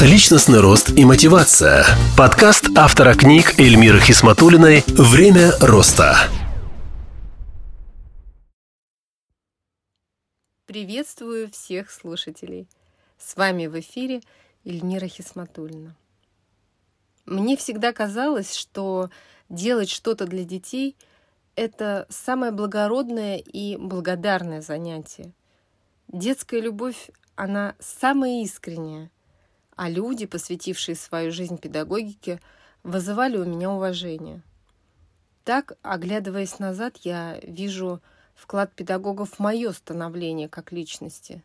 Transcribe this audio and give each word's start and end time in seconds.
Личностный 0.00 0.60
рост 0.60 0.90
и 0.98 1.04
мотивация. 1.04 1.84
Подкаст 2.18 2.66
автора 2.76 3.14
книг 3.14 3.58
Эльмиры 3.60 4.00
Хисматулиной 4.00 4.82
«Время 4.88 5.52
роста». 5.60 6.16
Приветствую 10.66 11.48
всех 11.50 11.92
слушателей. 11.92 12.68
С 13.18 13.36
вами 13.36 13.66
в 13.66 13.78
эфире 13.78 14.20
Эльмира 14.64 15.06
Хисматулина. 15.06 15.94
Мне 17.24 17.56
всегда 17.56 17.92
казалось, 17.92 18.52
что 18.52 19.10
делать 19.48 19.88
что-то 19.88 20.26
для 20.26 20.42
детей– 20.42 20.96
это 21.54 22.06
самое 22.10 22.50
благородное 22.50 23.36
и 23.36 23.76
благодарное 23.76 24.60
занятие. 24.60 25.32
Детская 26.08 26.60
любовь, 26.60 27.10
она 27.36 27.76
самая 27.78 28.42
искренняя, 28.42 29.10
а 29.76 29.88
люди, 29.88 30.26
посвятившие 30.26 30.94
свою 30.94 31.32
жизнь 31.32 31.58
педагогике, 31.58 32.40
вызывали 32.82 33.36
у 33.36 33.44
меня 33.44 33.70
уважение. 33.70 34.42
Так, 35.44 35.76
оглядываясь 35.82 36.58
назад, 36.58 36.98
я 37.02 37.38
вижу 37.42 38.00
вклад 38.34 38.72
педагогов 38.72 39.34
в 39.34 39.38
мое 39.40 39.72
становление 39.72 40.48
как 40.48 40.72
личности. 40.72 41.42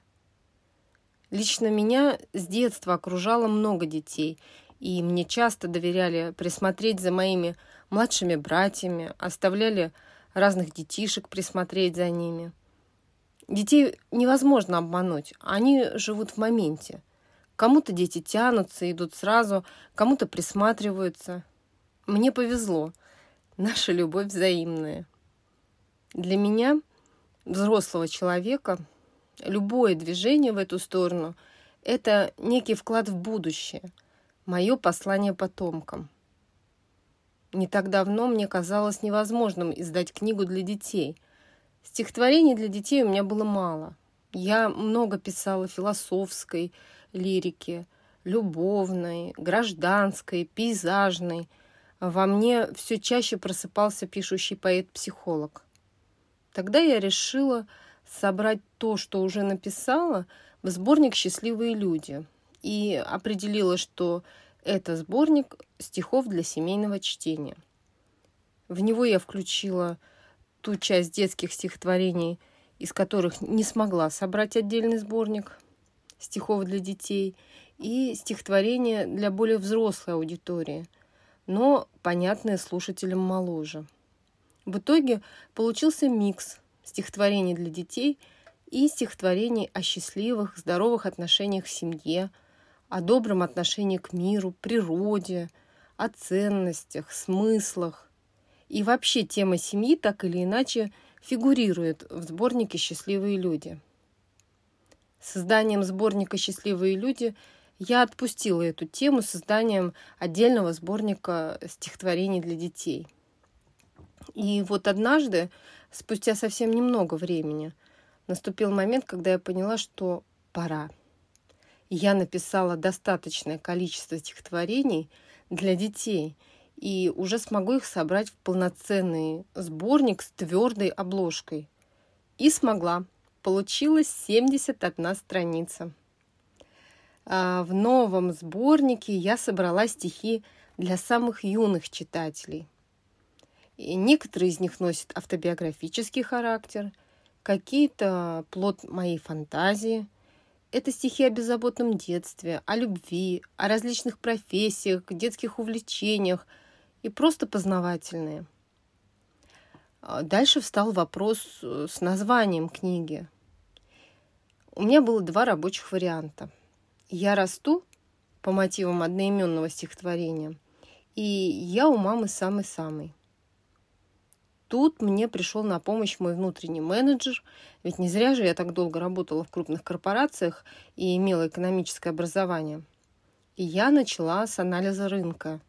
Лично 1.31 1.67
меня 1.67 2.17
с 2.33 2.47
детства 2.47 2.95
окружало 2.95 3.47
много 3.47 3.85
детей, 3.85 4.39
и 4.79 5.03
мне 5.03 5.25
часто 5.25 5.67
доверяли 5.67 6.33
присмотреть 6.35 6.99
за 6.99 7.11
моими 7.11 7.55
младшими 7.89 8.35
братьями, 8.35 9.13
оставляли 9.17 9.91
разных 10.33 10.73
детишек 10.73 11.27
присмотреть 11.27 11.95
за 11.95 12.09
ними. 12.09 12.51
Детей 13.47 13.99
невозможно 14.11 14.77
обмануть, 14.77 15.33
они 15.39 15.85
живут 15.95 16.31
в 16.31 16.37
моменте– 16.37 17.01
Кому-то 17.59 17.91
дети 17.91 18.21
тянутся, 18.21 18.89
идут 18.89 19.13
сразу, 19.15 19.65
кому-то 19.93 20.25
присматриваются. 20.27 21.43
Мне 22.07 22.31
повезло. 22.31 22.93
Наша 23.57 23.91
любовь 23.91 24.27
взаимная. 24.27 25.05
Для 26.13 26.37
меня, 26.37 26.79
взрослого 27.43 28.07
человека, 28.07 28.77
любое 29.39 29.95
движение 29.95 30.53
в 30.53 30.57
эту 30.57 30.79
сторону– 30.79 31.35
это 31.83 32.33
некий 32.37 32.75
вклад 32.75 33.09
в 33.09 33.17
будущее, 33.17 33.91
мое 34.45 34.77
послание 34.77 35.33
потомкам. 35.33 36.07
Не 37.51 37.67
так 37.67 37.89
давно 37.89 38.27
мне 38.27 38.47
казалось 38.47 39.03
невозможным 39.03 39.73
издать 39.75 40.13
книгу 40.13 40.45
для 40.45 40.61
детей. 40.61 41.17
Стихотворений 41.83 42.55
для 42.55 42.69
детей 42.69 43.03
у 43.03 43.09
меня 43.09 43.25
было 43.25 43.43
мало. 43.43 43.97
Я 44.31 44.69
много 44.69 45.19
писала 45.19 45.67
философской, 45.67 46.71
лирики, 47.13 47.85
любовной, 48.23 49.33
гражданской, 49.37 50.45
пейзажной, 50.45 51.47
во 51.99 52.25
мне 52.25 52.67
все 52.73 52.99
чаще 52.99 53.37
просыпался 53.37 54.07
пишущий 54.07 54.55
поэт-психолог. 54.55 55.63
Тогда 56.53 56.79
я 56.79 56.99
решила 56.99 57.67
собрать 58.05 58.59
то, 58.77 58.97
что 58.97 59.21
уже 59.21 59.43
написала, 59.43 60.25
в 60.61 60.69
сборник 60.69 61.15
«Счастливые 61.15 61.73
люди» 61.75 62.25
и 62.61 63.01
определила, 63.05 63.77
что 63.77 64.23
это 64.63 64.97
сборник 64.97 65.55
стихов 65.77 66.27
для 66.27 66.43
семейного 66.43 66.99
чтения. 66.99 67.55
В 68.67 68.81
него 68.81 69.05
я 69.05 69.19
включила 69.19 69.97
ту 70.61 70.75
часть 70.75 71.13
детских 71.13 71.53
стихотворений, 71.53 72.39
из 72.77 72.91
которых 72.91 73.41
не 73.41 73.63
смогла 73.63 74.09
собрать 74.09 74.57
отдельный 74.57 74.97
сборник– 74.97 75.57
стихов 76.19 76.65
для 76.65 76.79
детей 76.79 77.35
и 77.77 78.13
стихотворения 78.15 79.07
для 79.07 79.31
более 79.31 79.57
взрослой 79.57 80.15
аудитории, 80.15 80.85
но 81.47 81.87
понятные 82.03 82.57
слушателям 82.57 83.19
моложе. 83.19 83.85
В 84.65 84.77
итоге 84.77 85.21
получился 85.55 86.07
микс 86.09 86.59
стихотворений 86.83 87.55
для 87.55 87.69
детей 87.69 88.19
и 88.69 88.87
стихотворений 88.87 89.69
о 89.73 89.81
счастливых, 89.81 90.57
здоровых 90.57 91.05
отношениях 91.05 91.65
в 91.65 91.69
семье, 91.69 92.29
о 92.87 93.01
добром 93.01 93.41
отношении 93.41 93.97
к 93.97 94.13
миру, 94.13 94.53
природе, 94.61 95.49
о 95.97 96.09
ценностях, 96.09 97.11
смыслах. 97.11 98.09
И 98.67 98.83
вообще 98.83 99.23
тема 99.23 99.57
семьи 99.57 99.95
так 99.95 100.23
или 100.23 100.43
иначе 100.43 100.91
фигурирует 101.21 102.05
в 102.09 102.21
сборнике 102.23 102.77
«Счастливые 102.77 103.37
люди». 103.37 103.79
Созданием 105.21 105.83
сборника 105.83 106.37
«Счастливые 106.37 106.95
люди» 106.95 107.35
я 107.77 108.03
отпустила 108.03 108.61
эту 108.61 108.85
тему 108.85 109.21
созданием 109.21 109.93
отдельного 110.17 110.73
сборника 110.73 111.59
стихотворений 111.67 112.41
для 112.41 112.55
детей. 112.55 113.07
И 114.33 114.61
вот 114.63 114.87
однажды, 114.87 115.49
спустя 115.91 116.35
совсем 116.35 116.71
немного 116.71 117.15
времени, 117.15 117.73
наступил 118.27 118.71
момент, 118.71 119.05
когда 119.05 119.31
я 119.31 119.39
поняла, 119.39 119.77
что 119.77 120.23
пора. 120.51 120.89
Я 121.89 122.13
написала 122.13 122.77
достаточное 122.77 123.57
количество 123.57 124.17
стихотворений 124.17 125.09
для 125.49 125.75
детей 125.75 126.35
и 126.75 127.11
уже 127.13 127.39
смогу 127.39 127.73
их 127.73 127.85
собрать 127.85 128.29
в 128.29 128.35
полноценный 128.37 129.45
сборник 129.55 130.21
с 130.21 130.31
твердой 130.31 130.89
обложкой. 130.89 131.67
И 132.37 132.49
смогла. 132.49 133.05
Получилось 133.41 134.13
71 134.27 135.15
страница. 135.15 135.91
А 137.25 137.63
в 137.63 137.73
новом 137.73 138.33
сборнике 138.33 139.15
я 139.15 139.37
собрала 139.37 139.87
стихи 139.87 140.43
для 140.77 140.97
самых 140.97 141.45
юных 141.45 141.89
читателей. 141.89 142.67
И 143.77 143.95
некоторые 143.95 144.49
из 144.49 144.59
них 144.59 144.81
носят 144.81 145.11
автобиографический 145.15 146.21
характер, 146.21 146.91
какие-то 147.43 148.43
плод 148.49 148.83
моей 148.83 149.17
фантазии. 149.17 150.05
Это 150.71 150.91
стихи 150.91 151.23
о 151.23 151.29
беззаботном 151.29 151.97
детстве, 151.97 152.61
о 152.65 152.75
любви, 152.75 153.41
о 153.55 153.69
различных 153.69 154.19
профессиях, 154.19 155.03
детских 155.09 155.59
увлечениях 155.59 156.45
и 157.03 157.09
просто 157.09 157.47
познавательные– 157.47 158.45
дальше 160.01 160.61
встал 160.61 160.91
вопрос 160.91 161.59
э, 161.63 161.87
с 161.89 162.01
названием 162.01 162.69
книги. 162.69 163.27
У 164.73 164.83
меня 164.83 165.01
было 165.01 165.21
два 165.21 165.45
рабочих 165.45 165.91
варианта. 165.91 166.49
«Я 167.09 167.35
расту» 167.35 167.83
по 168.41 168.51
мотивам 168.51 169.01
одноименного 169.01 169.69
стихотворения 169.69 170.55
и 171.15 171.21
«Я 171.21 171.89
у 171.89 171.97
мамы 171.97 172.27
самый-самый». 172.27 173.13
Тут 174.69 175.01
мне 175.01 175.27
пришел 175.27 175.63
на 175.63 175.79
помощь 175.79 176.19
мой 176.19 176.35
внутренний 176.35 176.79
менеджер, 176.79 177.43
ведь 177.83 177.97
не 177.97 178.07
зря 178.07 178.35
же 178.35 178.43
я 178.43 178.53
так 178.53 178.71
долго 178.71 178.99
работала 178.99 179.43
в 179.43 179.49
крупных 179.49 179.83
корпорациях 179.83 180.63
и 180.95 181.17
имела 181.17 181.47
экономическое 181.47 182.11
образование. 182.11 182.83
И 183.55 183.63
я 183.63 183.89
начала 183.89 184.45
с 184.45 184.59
анализа 184.59 185.09
рынка 185.09 185.59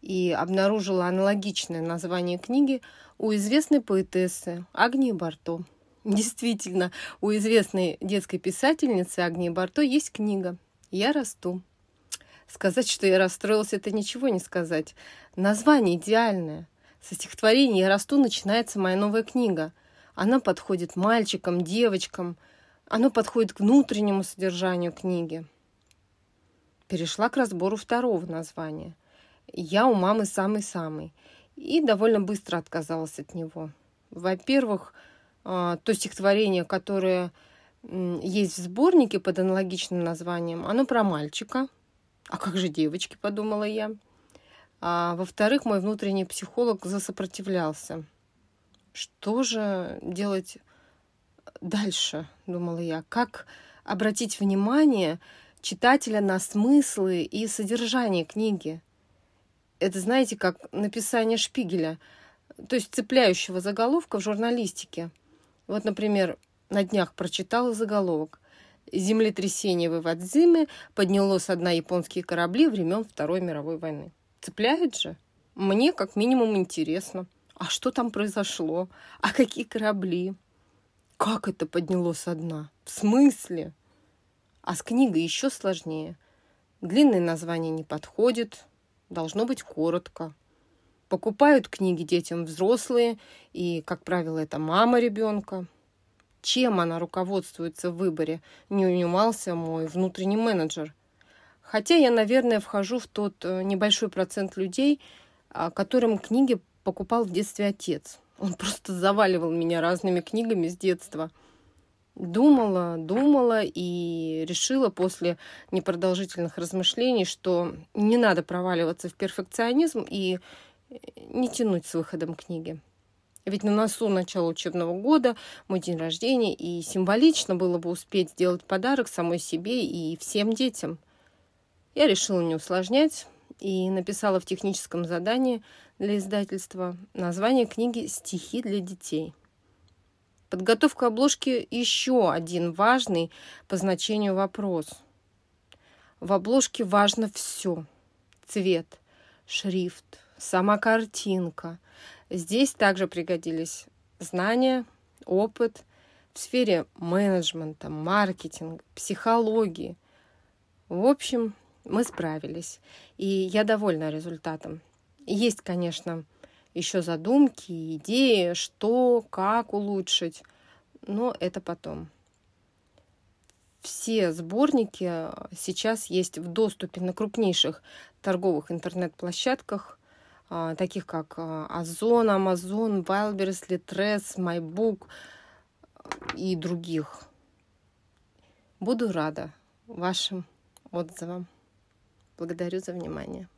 и 0.00 0.30
обнаружила 0.30 1.06
аналогичное 1.06 1.82
название 1.82 2.38
книги 2.38 2.80
у 3.18 3.34
известной 3.34 3.80
поэтессы 3.80 4.64
Агнии 4.72 5.12
Барто. 5.12 5.62
Действительно, 6.04 6.92
у 7.20 7.30
известной 7.32 7.98
детской 8.00 8.38
писательницы 8.38 9.20
Агнии 9.20 9.50
Барто 9.50 9.82
есть 9.82 10.12
книга 10.12 10.56
«Я 10.90 11.12
расту». 11.12 11.62
Сказать, 12.48 12.88
что 12.88 13.06
я 13.06 13.18
расстроилась, 13.18 13.72
это 13.72 13.92
ничего 13.92 14.28
не 14.28 14.40
сказать. 14.40 14.96
Название 15.36 15.96
идеальное. 15.96 16.68
Со 17.00 17.14
стихотворения 17.14 17.82
«Я 17.82 17.88
расту» 17.88 18.18
начинается 18.18 18.80
моя 18.80 18.96
новая 18.96 19.22
книга. 19.22 19.72
Она 20.16 20.40
подходит 20.40 20.96
мальчикам, 20.96 21.62
девочкам. 21.62 22.36
Оно 22.88 23.10
подходит 23.10 23.52
к 23.52 23.60
внутреннему 23.60 24.24
содержанию 24.24 24.92
книги. 24.92 25.44
Перешла 26.88 27.28
к 27.28 27.36
разбору 27.36 27.76
второго 27.76 28.26
названия. 28.26 28.96
«Я 29.52 29.86
у 29.86 29.94
мамы 29.94 30.24
самый-самый» 30.24 31.12
и 31.56 31.80
довольно 31.80 32.20
быстро 32.20 32.56
отказалась 32.56 33.18
от 33.18 33.34
него. 33.34 33.70
Во-первых, 34.10 34.94
а, 35.44 35.76
то 35.76 35.94
стихотворение, 35.94 36.64
которое 36.64 37.32
есть 37.82 38.58
в 38.58 38.62
сборнике 38.62 39.20
под 39.20 39.38
аналогичным 39.38 40.02
названием, 40.02 40.66
оно 40.66 40.84
про 40.84 41.02
мальчика. 41.02 41.68
А 42.28 42.36
как 42.36 42.56
же 42.56 42.68
девочки, 42.68 43.16
подумала 43.20 43.64
я. 43.64 43.92
А 44.80 45.14
во-вторых, 45.16 45.64
мой 45.64 45.80
внутренний 45.80 46.24
психолог 46.24 46.84
засопротивлялся. 46.84 48.04
Что 48.92 49.42
же 49.42 49.98
делать 50.02 50.58
дальше, 51.60 52.26
думала 52.46 52.78
я. 52.78 53.04
Как 53.08 53.46
обратить 53.84 54.40
внимание 54.40 55.20
читателя 55.60 56.20
на 56.20 56.38
смыслы 56.38 57.22
и 57.22 57.46
содержание 57.46 58.24
книги? 58.24 58.80
Это, 59.80 59.98
знаете, 59.98 60.36
как 60.36 60.56
написание 60.72 61.38
шпигеля, 61.38 61.98
то 62.68 62.76
есть 62.76 62.94
цепляющего 62.94 63.60
заголовка 63.60 64.18
в 64.18 64.22
журналистике. 64.22 65.10
Вот, 65.66 65.84
например, 65.84 66.38
на 66.68 66.84
днях 66.84 67.14
прочитала 67.14 67.72
заголовок. 67.72 68.40
Землетрясение 68.92 69.90
в 69.90 70.00
Ивадзиме 70.00 70.66
подняло 70.94 71.38
со 71.38 71.56
дна 71.56 71.70
японские 71.70 72.24
корабли 72.24 72.66
времен 72.66 73.04
Второй 73.04 73.40
мировой 73.40 73.78
войны. 73.78 74.12
Цепляет 74.40 74.96
же? 74.96 75.16
Мне 75.54 75.92
как 75.92 76.16
минимум 76.16 76.56
интересно. 76.56 77.26
А 77.54 77.66
что 77.66 77.90
там 77.90 78.10
произошло? 78.10 78.88
А 79.20 79.32
какие 79.32 79.64
корабли? 79.64 80.34
Как 81.16 81.48
это 81.48 81.66
подняло 81.66 82.14
со 82.14 82.34
дна? 82.34 82.70
В 82.84 82.90
смысле? 82.90 83.72
А 84.62 84.74
с 84.74 84.82
книгой 84.82 85.22
еще 85.22 85.50
сложнее. 85.50 86.16
Длинное 86.80 87.20
название 87.20 87.70
не 87.70 87.84
подходит, 87.84 88.64
должно 89.10 89.44
быть 89.44 89.62
коротко. 89.62 90.32
Покупают 91.08 91.68
книги 91.68 92.04
детям 92.04 92.44
взрослые, 92.44 93.18
и, 93.52 93.82
как 93.82 94.04
правило, 94.04 94.38
это 94.38 94.58
мама 94.58 95.00
ребенка. 95.00 95.66
Чем 96.40 96.80
она 96.80 96.98
руководствуется 96.98 97.90
в 97.90 97.96
выборе, 97.96 98.40
не 98.70 98.86
унимался 98.86 99.54
мой 99.54 99.86
внутренний 99.86 100.36
менеджер. 100.36 100.94
Хотя 101.60 101.96
я, 101.96 102.10
наверное, 102.10 102.60
вхожу 102.60 102.98
в 102.98 103.06
тот 103.06 103.44
э, 103.44 103.62
небольшой 103.62 104.08
процент 104.08 104.56
людей, 104.56 105.00
а, 105.50 105.70
которым 105.70 106.18
книги 106.18 106.58
покупал 106.82 107.24
в 107.24 107.30
детстве 107.30 107.66
отец. 107.66 108.18
Он 108.38 108.54
просто 108.54 108.92
заваливал 108.92 109.50
меня 109.50 109.80
разными 109.80 110.20
книгами 110.20 110.68
с 110.68 110.76
детства. 110.76 111.30
Думала, 112.20 112.96
думала 112.98 113.62
и 113.64 114.44
решила 114.46 114.90
после 114.90 115.38
непродолжительных 115.70 116.58
размышлений, 116.58 117.24
что 117.24 117.74
не 117.94 118.18
надо 118.18 118.42
проваливаться 118.42 119.08
в 119.08 119.14
перфекционизм 119.14 120.04
и 120.06 120.38
не 121.16 121.48
тянуть 121.48 121.86
с 121.86 121.94
выходом 121.94 122.34
книги. 122.34 122.78
Ведь 123.46 123.62
на 123.62 123.70
носу 123.70 124.10
начало 124.10 124.48
учебного 124.48 125.00
года, 125.00 125.34
мой 125.66 125.80
день 125.80 125.96
рождения, 125.96 126.54
и 126.54 126.82
символично 126.82 127.56
было 127.56 127.78
бы 127.78 127.88
успеть 127.88 128.32
сделать 128.32 128.64
подарок 128.64 129.08
самой 129.08 129.38
себе 129.38 129.82
и 129.82 130.18
всем 130.18 130.52
детям. 130.52 130.98
Я 131.94 132.06
решила 132.06 132.42
не 132.42 132.54
усложнять 132.54 133.28
и 133.60 133.88
написала 133.88 134.40
в 134.40 134.44
техническом 134.44 135.06
задании 135.06 135.62
для 135.98 136.18
издательства 136.18 136.98
название 137.14 137.64
книги 137.64 138.04
«Стихи 138.08 138.60
для 138.60 138.80
детей». 138.80 139.32
Подготовка 140.50 141.06
обложки– 141.06 141.68
еще 141.70 142.32
один 142.32 142.72
важный 142.72 143.30
по 143.68 143.76
значению 143.76 144.34
вопрос. 144.34 144.88
В 146.18 146.32
обложке 146.32 146.82
важно 146.82 147.30
все– 147.32 147.84
цвет, 148.46 148.98
шрифт, 149.46 150.18
сама 150.38 150.76
картинка. 150.76 151.78
Здесь 152.30 152.72
также 152.72 153.06
пригодились 153.06 153.86
знания, 154.18 154.84
опыт 155.24 155.84
в 156.32 156.40
сфере 156.40 156.84
менеджмента, 156.96 157.88
маркетинга, 157.88 158.82
психологии. 158.96 159.94
В 160.88 161.06
общем, 161.06 161.54
мы 161.84 162.02
справились, 162.02 162.80
и 163.18 163.26
я 163.26 163.62
довольна 163.62 164.10
результатом. 164.10 164.80
Есть, 165.26 165.60
конечно, 165.60 166.24
еще 166.74 167.02
задумки, 167.02 167.96
идеи, 167.96 168.54
что, 168.54 169.24
как 169.30 169.74
улучшить, 169.74 170.42
но 171.06 171.34
это 171.40 171.60
потом. 171.60 172.08
Все 173.80 174.32
сборники 174.32 175.30
сейчас 175.56 176.06
есть 176.06 176.38
в 176.38 176.48
доступе 176.48 177.00
на 177.00 177.12
крупнейших 177.12 177.82
торговых 178.20 178.70
интернет-площадках, 178.70 179.98
а, 180.50 180.74
таких 180.74 181.06
как 181.06 181.34
а, 181.38 181.66
Озон, 181.70 182.28
Amazon, 182.28 183.04
Wildberries, 183.04 183.68
Litres, 183.68 184.36
MyBook 184.36 185.06
и 186.36 186.56
других. 186.56 187.22
Буду 188.80 189.12
рада 189.12 189.52
вашим 189.86 190.44
отзывам. 190.90 191.46
Благодарю 192.36 192.80
за 192.80 192.92
внимание. 192.92 193.48